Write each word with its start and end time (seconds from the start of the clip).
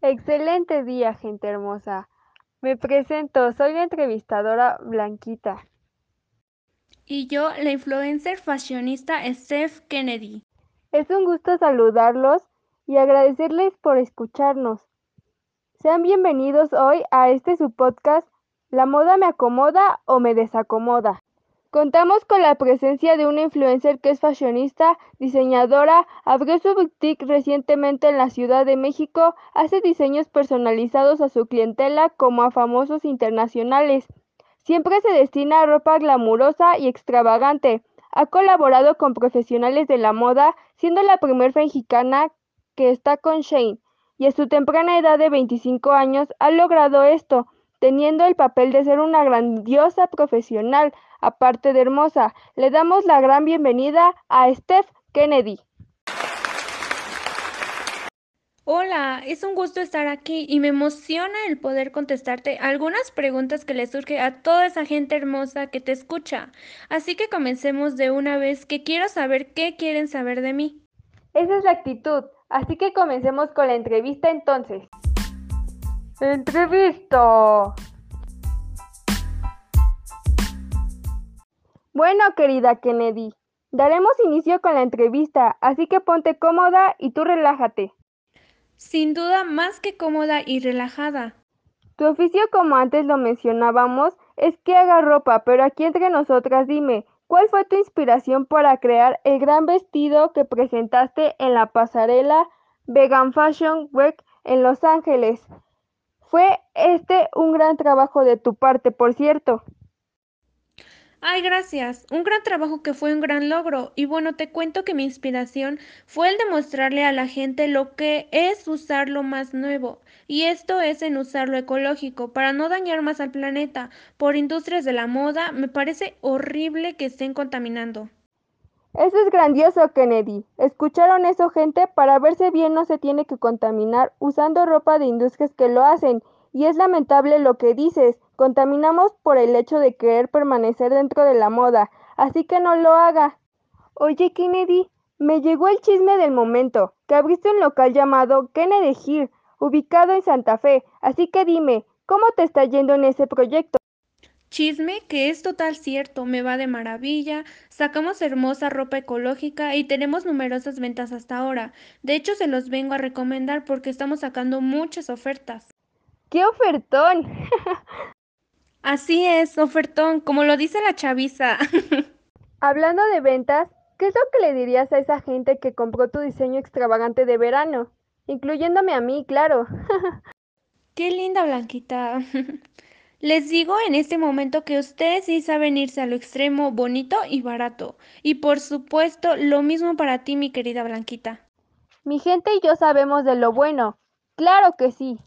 Excelente 0.00 0.84
día, 0.84 1.14
gente 1.14 1.48
hermosa. 1.48 2.08
Me 2.60 2.76
presento, 2.76 3.52
soy 3.54 3.72
la 3.72 3.82
entrevistadora 3.82 4.78
Blanquita. 4.80 5.66
Y 7.04 7.26
yo, 7.26 7.50
la 7.50 7.72
influencer 7.72 8.38
fashionista 8.38 9.20
Steph 9.34 9.80
Kennedy. 9.88 10.44
Es 10.92 11.10
un 11.10 11.24
gusto 11.24 11.58
saludarlos 11.58 12.42
y 12.86 12.96
agradecerles 12.96 13.76
por 13.78 13.98
escucharnos. 13.98 14.80
Sean 15.80 16.02
bienvenidos 16.02 16.72
hoy 16.72 17.02
a 17.10 17.30
este 17.30 17.56
su 17.56 17.72
podcast 17.72 18.28
¿La 18.70 18.86
moda 18.86 19.16
me 19.16 19.26
acomoda 19.26 20.00
o 20.04 20.20
me 20.20 20.34
desacomoda? 20.34 21.24
Contamos 21.70 22.24
con 22.24 22.40
la 22.40 22.54
presencia 22.54 23.18
de 23.18 23.26
una 23.26 23.42
influencer 23.42 24.00
que 24.00 24.08
es 24.08 24.20
fashionista, 24.20 24.98
diseñadora, 25.18 26.06
abrió 26.24 26.58
su 26.60 26.74
boutique 26.74 27.26
recientemente 27.26 28.08
en 28.08 28.16
la 28.16 28.30
Ciudad 28.30 28.64
de 28.64 28.78
México, 28.78 29.34
hace 29.52 29.82
diseños 29.82 30.28
personalizados 30.28 31.20
a 31.20 31.28
su 31.28 31.46
clientela 31.46 32.08
como 32.08 32.42
a 32.42 32.50
famosos 32.50 33.04
internacionales. 33.04 34.06
Siempre 34.64 35.02
se 35.02 35.12
destina 35.12 35.60
a 35.60 35.66
ropa 35.66 35.98
glamurosa 35.98 36.78
y 36.78 36.88
extravagante. 36.88 37.82
Ha 38.12 38.24
colaborado 38.24 38.96
con 38.96 39.12
profesionales 39.12 39.88
de 39.88 39.98
la 39.98 40.14
moda, 40.14 40.56
siendo 40.78 41.02
la 41.02 41.18
primer 41.18 41.54
mexicana 41.54 42.32
que 42.76 42.88
está 42.88 43.18
con 43.18 43.40
Shane, 43.42 43.76
y 44.16 44.24
a 44.24 44.32
su 44.32 44.48
temprana 44.48 44.98
edad 44.98 45.18
de 45.18 45.28
25 45.28 45.92
años 45.92 46.28
ha 46.38 46.50
logrado 46.50 47.02
esto 47.02 47.46
teniendo 47.78 48.24
el 48.24 48.34
papel 48.34 48.72
de 48.72 48.84
ser 48.84 49.00
una 49.00 49.24
grandiosa 49.24 50.08
profesional, 50.08 50.92
aparte 51.20 51.72
de 51.72 51.80
hermosa. 51.80 52.34
Le 52.56 52.70
damos 52.70 53.04
la 53.04 53.20
gran 53.20 53.44
bienvenida 53.44 54.14
a 54.28 54.52
Steph 54.54 54.86
Kennedy. 55.12 55.60
Hola, 58.70 59.22
es 59.24 59.44
un 59.44 59.54
gusto 59.54 59.80
estar 59.80 60.08
aquí 60.08 60.44
y 60.46 60.60
me 60.60 60.68
emociona 60.68 61.38
el 61.48 61.58
poder 61.58 61.90
contestarte 61.90 62.58
algunas 62.58 63.10
preguntas 63.10 63.64
que 63.64 63.72
le 63.72 63.86
surge 63.86 64.20
a 64.20 64.42
toda 64.42 64.66
esa 64.66 64.84
gente 64.84 65.16
hermosa 65.16 65.68
que 65.68 65.80
te 65.80 65.92
escucha. 65.92 66.52
Así 66.90 67.16
que 67.16 67.30
comencemos 67.30 67.96
de 67.96 68.10
una 68.10 68.36
vez 68.36 68.66
que 68.66 68.82
quiero 68.82 69.08
saber 69.08 69.54
qué 69.54 69.76
quieren 69.76 70.06
saber 70.06 70.42
de 70.42 70.52
mí. 70.52 70.84
Esa 71.32 71.56
es 71.56 71.64
la 71.64 71.70
actitud, 71.70 72.24
así 72.50 72.76
que 72.76 72.92
comencemos 72.92 73.50
con 73.52 73.68
la 73.68 73.74
entrevista 73.74 74.28
entonces. 74.28 74.82
Entrevista. 76.20 77.74
Bueno, 81.98 82.22
querida 82.36 82.76
Kennedy, 82.76 83.34
daremos 83.72 84.12
inicio 84.24 84.60
con 84.60 84.74
la 84.74 84.82
entrevista, 84.82 85.58
así 85.60 85.88
que 85.88 85.98
ponte 85.98 86.38
cómoda 86.38 86.94
y 86.96 87.10
tú 87.10 87.24
relájate. 87.24 87.92
Sin 88.76 89.14
duda, 89.14 89.42
más 89.42 89.80
que 89.80 89.96
cómoda 89.96 90.40
y 90.46 90.60
relajada. 90.60 91.34
Tu 91.96 92.06
oficio, 92.06 92.40
como 92.52 92.76
antes 92.76 93.04
lo 93.04 93.16
mencionábamos, 93.16 94.16
es 94.36 94.56
que 94.58 94.76
haga 94.76 95.00
ropa, 95.00 95.42
pero 95.42 95.64
aquí 95.64 95.82
entre 95.82 96.08
nosotras 96.08 96.68
dime, 96.68 97.04
¿cuál 97.26 97.48
fue 97.48 97.64
tu 97.64 97.74
inspiración 97.74 98.46
para 98.46 98.76
crear 98.76 99.18
el 99.24 99.40
gran 99.40 99.66
vestido 99.66 100.32
que 100.32 100.44
presentaste 100.44 101.34
en 101.40 101.52
la 101.52 101.66
pasarela 101.66 102.48
Vegan 102.86 103.32
Fashion 103.32 103.88
Week 103.90 104.22
en 104.44 104.62
Los 104.62 104.84
Ángeles? 104.84 105.44
Fue 106.20 106.60
este 106.74 107.28
un 107.34 107.50
gran 107.50 107.76
trabajo 107.76 108.22
de 108.22 108.36
tu 108.36 108.54
parte, 108.54 108.92
por 108.92 109.14
cierto. 109.14 109.64
Ay, 111.20 111.42
gracias. 111.42 112.06
Un 112.12 112.22
gran 112.22 112.44
trabajo 112.44 112.80
que 112.80 112.94
fue 112.94 113.12
un 113.12 113.20
gran 113.20 113.48
logro. 113.48 113.92
Y 113.96 114.04
bueno, 114.04 114.36
te 114.36 114.50
cuento 114.52 114.84
que 114.84 114.94
mi 114.94 115.02
inspiración 115.02 115.80
fue 116.06 116.28
el 116.28 116.38
de 116.38 116.48
mostrarle 116.48 117.04
a 117.04 117.10
la 117.12 117.26
gente 117.26 117.66
lo 117.66 117.96
que 117.96 118.28
es 118.30 118.68
usar 118.68 119.08
lo 119.08 119.24
más 119.24 119.52
nuevo. 119.52 119.98
Y 120.28 120.44
esto 120.44 120.80
es 120.80 121.02
en 121.02 121.16
usar 121.16 121.48
lo 121.48 121.56
ecológico, 121.56 122.28
para 122.32 122.52
no 122.52 122.68
dañar 122.68 123.02
más 123.02 123.20
al 123.20 123.32
planeta. 123.32 123.90
Por 124.16 124.36
industrias 124.36 124.84
de 124.84 124.92
la 124.92 125.08
moda, 125.08 125.50
me 125.50 125.66
parece 125.66 126.16
horrible 126.20 126.94
que 126.94 127.06
estén 127.06 127.34
contaminando. 127.34 128.08
Eso 128.94 129.20
es 129.20 129.30
grandioso, 129.30 129.92
Kennedy. 129.92 130.44
¿Escucharon 130.56 131.26
eso, 131.26 131.50
gente? 131.50 131.88
Para 131.88 132.20
verse 132.20 132.50
bien 132.52 132.74
no 132.74 132.84
se 132.84 132.98
tiene 132.98 133.24
que 133.24 133.38
contaminar 133.38 134.12
usando 134.20 134.66
ropa 134.66 135.00
de 135.00 135.06
industrias 135.06 135.52
que 135.54 135.68
lo 135.68 135.84
hacen. 135.84 136.22
Y 136.52 136.66
es 136.66 136.76
lamentable 136.76 137.40
lo 137.40 137.58
que 137.58 137.74
dices. 137.74 138.16
Contaminamos 138.38 139.10
por 139.24 139.36
el 139.36 139.56
hecho 139.56 139.80
de 139.80 139.96
querer 139.96 140.28
permanecer 140.28 140.92
dentro 140.92 141.24
de 141.24 141.34
la 141.34 141.50
moda. 141.50 141.90
Así 142.16 142.44
que 142.44 142.60
no 142.60 142.76
lo 142.76 142.92
haga. 142.92 143.36
Oye, 143.94 144.32
Kennedy, 144.32 144.88
me 145.18 145.40
llegó 145.40 145.66
el 145.66 145.80
chisme 145.80 146.16
del 146.18 146.30
momento, 146.30 146.94
que 147.08 147.16
abriste 147.16 147.50
un 147.50 147.58
local 147.58 147.92
llamado 147.92 148.52
Kennedy 148.52 148.96
Hill, 149.04 149.30
ubicado 149.58 150.12
en 150.12 150.22
Santa 150.22 150.56
Fe. 150.56 150.84
Así 151.00 151.26
que 151.26 151.44
dime, 151.44 151.84
¿cómo 152.06 152.26
te 152.36 152.44
está 152.44 152.64
yendo 152.64 152.94
en 152.94 153.02
ese 153.02 153.26
proyecto? 153.26 153.76
Chisme 154.50 155.00
que 155.08 155.30
es 155.30 155.42
total 155.42 155.74
cierto, 155.74 156.24
me 156.24 156.42
va 156.42 156.56
de 156.58 156.68
maravilla, 156.68 157.42
sacamos 157.70 158.22
hermosa 158.22 158.70
ropa 158.70 158.98
ecológica 158.98 159.74
y 159.74 159.82
tenemos 159.82 160.24
numerosas 160.24 160.78
ventas 160.78 161.10
hasta 161.10 161.38
ahora. 161.38 161.72
De 162.04 162.14
hecho, 162.14 162.36
se 162.36 162.46
los 162.46 162.68
vengo 162.68 162.94
a 162.94 162.98
recomendar 162.98 163.64
porque 163.64 163.90
estamos 163.90 164.20
sacando 164.20 164.60
muchas 164.60 165.10
ofertas. 165.10 165.66
¡Qué 166.30 166.44
ofertón! 166.44 167.26
Así 168.82 169.26
es, 169.26 169.58
ofertón, 169.58 170.20
como 170.20 170.44
lo 170.44 170.56
dice 170.56 170.80
la 170.82 170.94
chaviza. 170.94 171.58
Hablando 172.60 173.04
de 173.12 173.20
ventas, 173.20 173.68
¿qué 173.98 174.08
es 174.08 174.14
lo 174.14 174.20
que 174.32 174.46
le 174.46 174.54
dirías 174.54 174.92
a 174.92 174.98
esa 174.98 175.20
gente 175.20 175.58
que 175.58 175.74
compró 175.74 176.08
tu 176.08 176.20
diseño 176.20 176.58
extravagante 176.58 177.24
de 177.24 177.38
verano? 177.38 177.90
Incluyéndome 178.26 178.92
a 178.92 179.00
mí, 179.00 179.24
claro. 179.26 179.66
Qué 180.94 181.10
linda, 181.10 181.44
Blanquita. 181.44 182.20
Les 183.20 183.48
digo 183.48 183.74
en 183.86 183.94
este 183.94 184.16
momento 184.16 184.64
que 184.64 184.78
ustedes 184.78 185.24
sí 185.24 185.42
saben 185.42 185.76
irse 185.76 186.00
a 186.00 186.06
lo 186.06 186.14
extremo, 186.14 186.70
bonito 186.70 187.16
y 187.28 187.42
barato. 187.42 187.96
Y 188.22 188.36
por 188.36 188.60
supuesto, 188.60 189.36
lo 189.36 189.62
mismo 189.62 189.96
para 189.96 190.24
ti, 190.24 190.36
mi 190.36 190.50
querida 190.50 190.84
Blanquita. 190.84 191.40
Mi 192.04 192.20
gente 192.20 192.50
y 192.54 192.60
yo 192.64 192.76
sabemos 192.76 193.24
de 193.24 193.34
lo 193.34 193.52
bueno. 193.52 193.98
Claro 194.36 194.74
que 194.78 194.92
sí. 194.92 195.18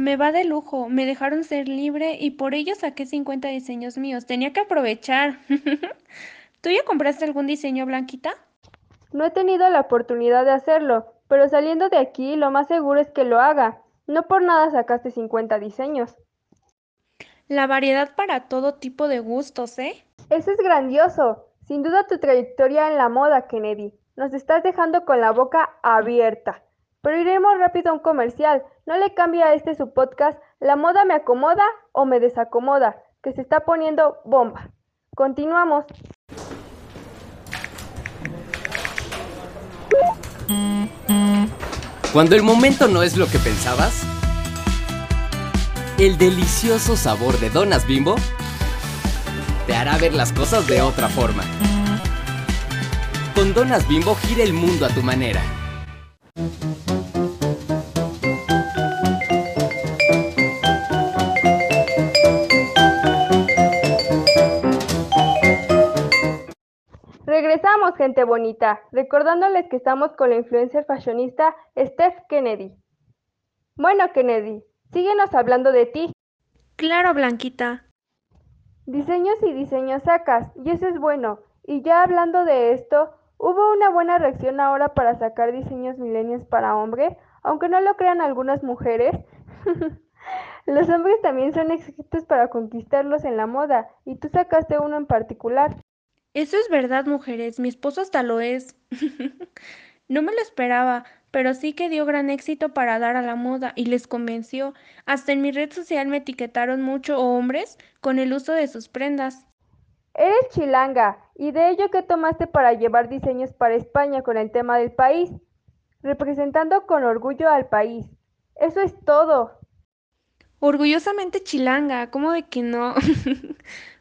Me 0.00 0.16
va 0.16 0.32
de 0.32 0.44
lujo, 0.44 0.88
me 0.88 1.04
dejaron 1.04 1.44
ser 1.44 1.68
libre 1.68 2.16
y 2.18 2.30
por 2.30 2.54
ello 2.54 2.74
saqué 2.74 3.04
50 3.04 3.48
diseños 3.48 3.98
míos. 3.98 4.24
Tenía 4.24 4.50
que 4.54 4.60
aprovechar. 4.60 5.40
¿Tú 6.62 6.70
ya 6.70 6.82
compraste 6.86 7.26
algún 7.26 7.46
diseño, 7.46 7.84
Blanquita? 7.84 8.30
No 9.12 9.26
he 9.26 9.30
tenido 9.30 9.68
la 9.68 9.80
oportunidad 9.80 10.46
de 10.46 10.52
hacerlo, 10.52 11.12
pero 11.28 11.50
saliendo 11.50 11.90
de 11.90 11.98
aquí 11.98 12.36
lo 12.36 12.50
más 12.50 12.66
seguro 12.66 12.98
es 12.98 13.10
que 13.10 13.24
lo 13.24 13.40
haga. 13.40 13.82
No 14.06 14.22
por 14.22 14.40
nada 14.40 14.70
sacaste 14.70 15.10
50 15.10 15.58
diseños. 15.58 16.16
La 17.48 17.66
variedad 17.66 18.14
para 18.14 18.48
todo 18.48 18.76
tipo 18.76 19.06
de 19.06 19.20
gustos, 19.20 19.78
¿eh? 19.78 20.02
Eso 20.30 20.50
es 20.50 20.56
grandioso. 20.56 21.44
Sin 21.66 21.82
duda 21.82 22.06
tu 22.06 22.16
trayectoria 22.16 22.90
en 22.90 22.96
la 22.96 23.10
moda, 23.10 23.46
Kennedy. 23.48 23.92
Nos 24.16 24.32
estás 24.32 24.62
dejando 24.62 25.04
con 25.04 25.20
la 25.20 25.32
boca 25.32 25.76
abierta. 25.82 26.62
Pero 27.02 27.18
iremos 27.18 27.58
rápido 27.58 27.90
a 27.90 27.94
un 27.94 28.00
comercial. 28.00 28.62
No 28.86 28.96
le 28.96 29.14
cambie 29.14 29.42
a 29.42 29.54
este 29.54 29.74
su 29.74 29.92
podcast 29.92 30.38
La 30.60 30.76
moda 30.76 31.04
me 31.04 31.14
acomoda 31.14 31.64
o 31.92 32.04
me 32.04 32.20
desacomoda, 32.20 33.02
que 33.22 33.32
se 33.32 33.40
está 33.40 33.60
poniendo 33.60 34.18
bomba. 34.24 34.70
Continuamos. 35.16 35.86
Cuando 42.12 42.34
el 42.34 42.42
momento 42.42 42.88
no 42.88 43.02
es 43.02 43.16
lo 43.16 43.26
que 43.26 43.38
pensabas, 43.38 44.02
el 45.98 46.18
delicioso 46.18 46.96
sabor 46.96 47.38
de 47.38 47.50
Donas 47.50 47.86
Bimbo 47.86 48.16
te 49.66 49.74
hará 49.74 49.96
ver 49.96 50.12
las 50.12 50.32
cosas 50.32 50.66
de 50.66 50.82
otra 50.82 51.08
forma. 51.08 51.44
Con 53.34 53.54
Donas 53.54 53.86
Bimbo 53.88 54.16
gira 54.16 54.42
el 54.42 54.52
mundo 54.52 54.86
a 54.86 54.88
tu 54.88 55.02
manera. 55.02 55.40
Gente 67.94 68.24
bonita, 68.24 68.80
recordándoles 68.92 69.68
que 69.68 69.76
estamos 69.76 70.12
con 70.12 70.30
la 70.30 70.36
influencer 70.36 70.84
fashionista 70.84 71.54
Steph 71.76 72.14
Kennedy. 72.28 72.74
Bueno, 73.76 74.12
Kennedy, 74.12 74.62
síguenos 74.92 75.34
hablando 75.34 75.72
de 75.72 75.86
ti. 75.86 76.12
Claro, 76.76 77.14
Blanquita. 77.14 77.84
Diseños 78.86 79.36
y 79.42 79.52
diseños 79.52 80.02
sacas, 80.02 80.50
y 80.56 80.70
eso 80.70 80.88
es 80.88 80.98
bueno. 80.98 81.40
Y 81.64 81.82
ya 81.82 82.02
hablando 82.02 82.44
de 82.44 82.72
esto, 82.72 83.12
hubo 83.38 83.72
una 83.72 83.90
buena 83.90 84.18
reacción 84.18 84.60
ahora 84.60 84.94
para 84.94 85.18
sacar 85.18 85.52
diseños 85.52 85.98
milenios 85.98 86.44
para 86.44 86.76
hombre, 86.76 87.16
aunque 87.42 87.68
no 87.68 87.80
lo 87.80 87.96
crean 87.96 88.20
algunas 88.20 88.62
mujeres. 88.62 89.14
Los 90.66 90.88
hombres 90.88 91.20
también 91.22 91.52
son 91.52 91.70
exquisitos 91.70 92.24
para 92.24 92.48
conquistarlos 92.48 93.24
en 93.24 93.36
la 93.36 93.46
moda, 93.46 93.88
y 94.04 94.16
tú 94.16 94.28
sacaste 94.28 94.78
uno 94.78 94.96
en 94.96 95.06
particular. 95.06 95.76
Eso 96.34 96.56
es 96.56 96.68
verdad, 96.68 97.06
mujeres. 97.06 97.58
Mi 97.58 97.68
esposo 97.68 98.00
hasta 98.00 98.22
lo 98.22 98.40
es. 98.40 98.76
No 100.10 100.22
me 100.22 100.32
lo 100.32 100.40
esperaba, 100.40 101.04
pero 101.30 101.54
sí 101.54 101.72
que 101.72 101.88
dio 101.88 102.04
gran 102.04 102.30
éxito 102.30 102.74
para 102.74 102.98
dar 102.98 103.14
a 103.14 103.22
la 103.22 103.36
moda 103.36 103.72
y 103.76 103.86
les 103.86 104.08
convenció. 104.08 104.74
Hasta 105.06 105.30
en 105.30 105.40
mi 105.40 105.52
red 105.52 105.72
social 105.72 106.08
me 106.08 106.16
etiquetaron 106.16 106.82
mucho 106.82 107.20
hombres 107.20 107.78
con 108.00 108.18
el 108.18 108.32
uso 108.32 108.52
de 108.52 108.66
sus 108.66 108.88
prendas. 108.88 109.46
Eres 110.14 110.48
chilanga, 110.50 111.18
¿y 111.36 111.52
de 111.52 111.70
ello 111.70 111.92
qué 111.92 112.02
tomaste 112.02 112.48
para 112.48 112.72
llevar 112.72 113.08
diseños 113.08 113.52
para 113.52 113.76
España 113.76 114.22
con 114.22 114.36
el 114.36 114.50
tema 114.50 114.78
del 114.78 114.90
país? 114.90 115.30
Representando 116.02 116.86
con 116.86 117.04
orgullo 117.04 117.48
al 117.48 117.68
país. 117.68 118.06
Eso 118.56 118.80
es 118.80 118.92
todo. 119.04 119.60
Orgullosamente 120.58 121.44
chilanga, 121.44 122.10
¿cómo 122.10 122.32
de 122.32 122.48
que 122.48 122.62
no? 122.62 122.94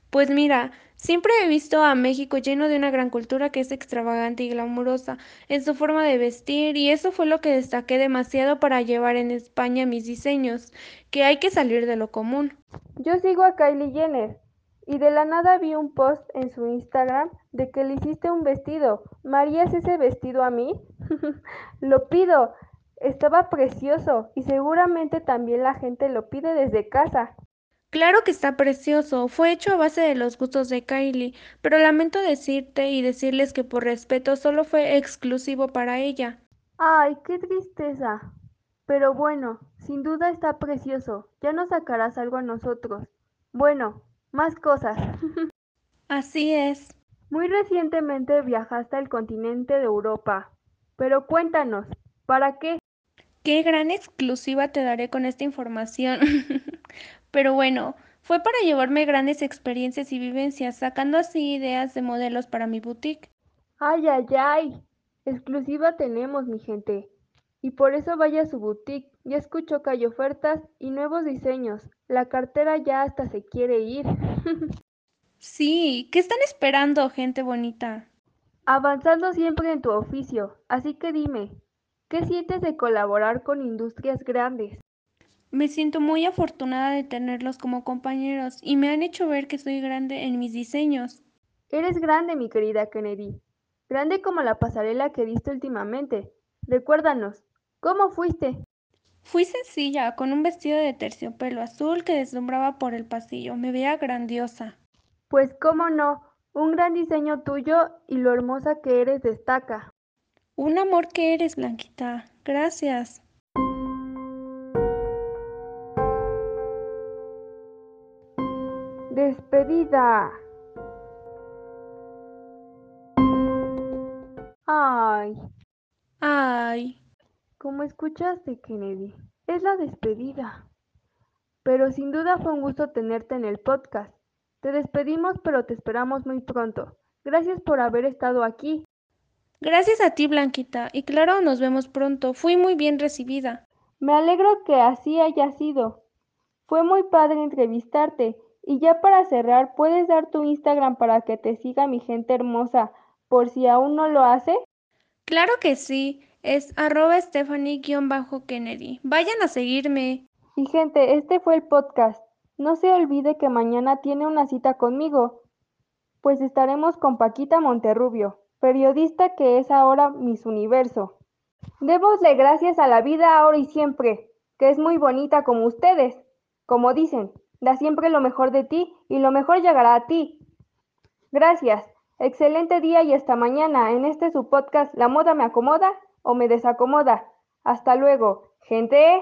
Pues 0.09 0.31
mira, 0.31 0.71
siempre 0.99 1.31
he 1.41 1.47
visto 1.47 1.81
a 1.81 1.95
México 1.95 2.37
lleno 2.37 2.67
de 2.67 2.75
una 2.75 2.91
gran 2.91 3.09
cultura 3.09 3.49
que 3.49 3.61
es 3.61 3.71
extravagante 3.71 4.43
y 4.43 4.49
glamurosa 4.49 5.17
en 5.47 5.63
su 5.63 5.73
forma 5.73 6.03
de 6.03 6.17
vestir 6.17 6.77
y 6.77 6.91
eso 6.91 7.11
fue 7.11 7.25
lo 7.25 7.41
que 7.41 7.55
destaqué 7.55 7.97
demasiado 7.97 8.59
para 8.59 8.81
llevar 8.81 9.15
en 9.15 9.31
España 9.31 9.85
mis 9.85 10.05
diseños, 10.05 10.71
que 11.09 11.23
hay 11.23 11.37
que 11.37 11.49
salir 11.49 11.85
de 11.85 11.95
lo 11.95 12.11
común. 12.11 12.57
Yo 12.97 13.17
sigo 13.19 13.43
a 13.43 13.55
Kylie 13.55 13.91
Jenner 13.91 14.37
y 14.85 14.97
de 14.97 15.09
la 15.11 15.23
nada 15.23 15.57
vi 15.57 15.75
un 15.75 15.93
post 15.93 16.23
en 16.33 16.51
su 16.51 16.67
Instagram 16.67 17.29
de 17.51 17.71
que 17.71 17.83
le 17.83 17.93
hiciste 17.93 18.29
un 18.29 18.43
vestido. 18.43 19.03
¿Marías 19.23 19.73
ese 19.73 19.97
vestido 19.97 20.43
a 20.43 20.49
mí? 20.49 20.73
lo 21.79 22.09
pido. 22.09 22.53
Estaba 22.97 23.49
precioso 23.49 24.31
y 24.35 24.43
seguramente 24.43 25.21
también 25.21 25.63
la 25.63 25.75
gente 25.75 26.09
lo 26.09 26.29
pide 26.29 26.53
desde 26.53 26.89
casa. 26.89 27.35
Claro 27.89 28.23
que 28.23 28.29
está 28.29 28.55
precioso, 28.55 29.27
fue 29.27 29.51
hecho 29.51 29.73
a 29.73 29.77
base 29.77 30.01
de 30.01 30.13
los 30.13 30.37
gustos 30.37 30.69
de 30.69 30.85
Kylie, 30.85 31.33
pero 31.61 31.79
lamento 31.79 32.19
decirte 32.19 32.91
y 32.91 33.01
decirles 33.01 33.51
que 33.51 33.63
por 33.63 33.83
respeto 33.83 34.35
solo 34.35 34.63
fue 34.63 34.97
exclusivo 34.97 35.69
para 35.69 35.99
ella. 35.99 36.39
Ay, 36.77 37.17
qué 37.25 37.39
tristeza. 37.39 38.31
Pero 38.85 39.13
bueno, 39.13 39.59
sin 39.77 40.03
duda 40.03 40.29
está 40.29 40.59
precioso. 40.59 41.29
Ya 41.41 41.51
nos 41.51 41.69
sacarás 41.69 42.17
algo 42.17 42.37
a 42.37 42.43
nosotros. 42.43 43.07
Bueno, 43.53 44.03
más 44.31 44.55
cosas. 44.55 44.97
Así 46.07 46.53
es. 46.53 46.95
Muy 47.31 47.47
recientemente 47.47 48.41
viajaste 48.41 48.97
al 48.97 49.09
continente 49.09 49.73
de 49.75 49.83
Europa. 49.83 50.51
Pero 50.95 51.25
cuéntanos, 51.25 51.87
¿para 52.25 52.59
qué? 52.59 52.79
Qué 53.43 53.63
gran 53.63 53.89
exclusiva 53.89 54.67
te 54.71 54.83
daré 54.83 55.09
con 55.09 55.25
esta 55.25 55.43
información. 55.43 56.19
Pero 57.31 57.53
bueno, 57.53 57.95
fue 58.21 58.39
para 58.41 58.59
llevarme 58.63 59.05
grandes 59.05 59.41
experiencias 59.41 60.11
y 60.11 60.19
vivencias, 60.19 60.77
sacando 60.77 61.17
así 61.17 61.55
ideas 61.55 61.93
de 61.93 62.01
modelos 62.01 62.47
para 62.47 62.67
mi 62.67 62.79
boutique. 62.79 63.31
Ay, 63.79 64.07
ay, 64.07 64.25
ay. 64.37 64.83
Exclusiva 65.25 65.95
tenemos, 65.95 66.47
mi 66.47 66.59
gente. 66.59 67.09
Y 67.61 67.71
por 67.71 67.93
eso 67.93 68.17
vaya 68.17 68.43
a 68.43 68.45
su 68.45 68.59
boutique. 68.59 69.11
Ya 69.23 69.37
escucho 69.37 69.81
que 69.81 69.91
hay 69.91 70.05
ofertas 70.05 70.61
y 70.79 70.91
nuevos 70.91 71.25
diseños. 71.25 71.89
La 72.07 72.27
cartera 72.27 72.77
ya 72.77 73.03
hasta 73.03 73.27
se 73.27 73.43
quiere 73.43 73.79
ir. 73.79 74.05
sí, 75.37 76.09
¿qué 76.11 76.19
están 76.19 76.39
esperando, 76.45 77.09
gente 77.09 77.41
bonita? 77.41 78.09
Avanzando 78.65 79.33
siempre 79.33 79.71
en 79.71 79.81
tu 79.81 79.91
oficio. 79.91 80.57
Así 80.67 80.93
que 80.93 81.11
dime, 81.11 81.51
¿qué 82.07 82.25
sientes 82.25 82.61
de 82.61 82.77
colaborar 82.77 83.43
con 83.43 83.61
industrias 83.61 84.19
grandes? 84.23 84.79
Me 85.51 85.67
siento 85.67 85.99
muy 85.99 86.25
afortunada 86.25 86.91
de 86.91 87.03
tenerlos 87.03 87.57
como 87.57 87.83
compañeros 87.83 88.59
y 88.61 88.75
me 88.75 88.89
han 88.89 89.01
hecho 89.01 89.27
ver 89.27 89.47
que 89.47 89.57
soy 89.57 89.81
grande 89.81 90.23
en 90.23 90.37
mis 90.37 90.53
diseños. 90.53 91.23
Eres 91.69 91.97
grande, 91.99 92.35
mi 92.35 92.49
querida 92.49 92.89
Kennedy. 92.89 93.41
Grande 93.89 94.21
como 94.21 94.41
la 94.41 94.59
pasarela 94.59 95.11
que 95.11 95.25
viste 95.25 95.49
últimamente. 95.49 96.31
Recuérdanos, 96.67 97.43
¿cómo 97.79 98.09
fuiste? 98.09 98.59
Fui 99.23 99.43
sencilla, 99.43 100.15
con 100.15 100.33
un 100.33 100.43
vestido 100.43 100.77
de 100.77 100.93
terciopelo 100.93 101.61
azul 101.61 102.03
que 102.03 102.17
deslumbraba 102.17 102.77
por 102.77 102.93
el 102.93 103.05
pasillo. 103.05 103.55
Me 103.55 103.71
veía 103.71 103.97
grandiosa. 103.97 104.77
Pues 105.29 105.55
cómo 105.59 105.89
no, 105.89 106.21
un 106.53 106.71
gran 106.71 106.93
diseño 106.93 107.41
tuyo 107.41 107.89
y 108.07 108.17
lo 108.17 108.33
hermosa 108.33 108.81
que 108.81 109.01
eres 109.01 109.21
destaca. 109.23 109.91
Un 110.55 110.77
amor 110.77 111.07
que 111.07 111.33
eres, 111.33 111.55
Blanquita. 111.55 112.25
Gracias. 112.45 113.23
Despedida. 119.29 120.31
Ay. 124.65 125.37
Ay. 126.19 126.99
Como 127.59 127.83
escuchaste, 127.83 128.59
Kennedy, 128.59 129.13
es 129.45 129.61
la 129.61 129.75
despedida. 129.77 130.67
Pero 131.61 131.91
sin 131.91 132.11
duda 132.11 132.39
fue 132.39 132.53
un 132.53 132.61
gusto 132.61 132.89
tenerte 132.89 133.35
en 133.35 133.45
el 133.45 133.59
podcast. 133.59 134.11
Te 134.61 134.71
despedimos, 134.71 135.35
pero 135.43 135.63
te 135.63 135.75
esperamos 135.75 136.25
muy 136.25 136.41
pronto. 136.41 136.97
Gracias 137.23 137.61
por 137.61 137.79
haber 137.81 138.05
estado 138.05 138.43
aquí. 138.43 138.83
Gracias 139.61 140.01
a 140.01 140.15
ti, 140.15 140.25
Blanquita. 140.25 140.89
Y 140.91 141.03
claro, 141.03 141.41
nos 141.41 141.59
vemos 141.59 141.87
pronto. 141.87 142.33
Fui 142.33 142.57
muy 142.57 142.73
bien 142.73 142.97
recibida. 142.97 143.67
Me 143.99 144.13
alegro 144.13 144.63
que 144.65 144.73
así 144.73 145.21
haya 145.21 145.51
sido. 145.51 146.03
Fue 146.65 146.81
muy 146.81 147.03
padre 147.03 147.43
entrevistarte 147.43 148.35
y 148.69 148.77
ya 148.77 149.01
para 149.01 149.25
cerrar, 149.25 149.73
¿puedes 149.73 150.07
dar 150.07 150.29
tu 150.29 150.43
Instagram 150.43 150.95
para 150.97 151.21
que 151.21 151.37
te 151.37 151.55
siga 151.55 151.87
mi 151.87 151.99
gente 151.99 152.35
hermosa 152.35 152.91
por 153.27 153.49
si 153.49 153.65
aún 153.65 153.95
no 153.95 154.07
lo 154.09 154.23
hace? 154.23 154.55
Claro 155.25 155.53
que 155.59 155.75
sí, 155.75 156.21
es 156.43 156.71
arroba 156.77 157.19
Stephanie-Kennedy. 157.19 158.99
Vayan 159.01 159.41
a 159.41 159.47
seguirme. 159.47 160.27
Y 160.55 160.67
gente, 160.67 161.15
este 161.15 161.39
fue 161.39 161.55
el 161.55 161.63
podcast. 161.63 162.23
No 162.59 162.75
se 162.75 162.91
olvide 162.91 163.37
que 163.37 163.49
mañana 163.49 164.01
tiene 164.01 164.27
una 164.27 164.45
cita 164.45 164.75
conmigo, 164.75 165.41
pues 166.21 166.39
estaremos 166.39 166.95
con 166.95 167.17
Paquita 167.17 167.59
Monterrubio, 167.59 168.39
periodista 168.59 169.33
que 169.33 169.57
es 169.57 169.71
ahora 169.71 170.11
Miss 170.11 170.45
Universo. 170.45 171.17
Démosle 171.81 172.35
gracias 172.35 172.77
a 172.77 172.85
la 172.85 173.01
vida 173.01 173.39
ahora 173.39 173.57
y 173.57 173.65
siempre, 173.65 174.29
que 174.59 174.69
es 174.69 174.77
muy 174.77 174.97
bonita 174.97 175.43
como 175.43 175.65
ustedes, 175.65 176.15
como 176.67 176.93
dicen. 176.93 177.31
Da 177.61 177.75
siempre 177.75 178.09
lo 178.09 178.21
mejor 178.21 178.51
de 178.51 178.63
ti 178.63 178.93
y 179.07 179.19
lo 179.19 179.31
mejor 179.31 179.61
llegará 179.61 179.95
a 179.95 180.07
ti. 180.07 180.39
Gracias. 181.31 181.83
Excelente 182.19 182.81
día 182.81 183.01
y 183.03 183.13
hasta 183.13 183.35
mañana 183.35 183.91
en 183.91 184.03
este 184.05 184.31
su 184.31 184.49
podcast 184.49 184.93
La 184.95 185.07
moda 185.07 185.33
me 185.33 185.43
acomoda 185.43 185.91
o 186.21 186.35
me 186.35 186.47
desacomoda. 186.47 187.25
Hasta 187.63 187.95
luego, 187.95 188.53
gente. 188.61 189.21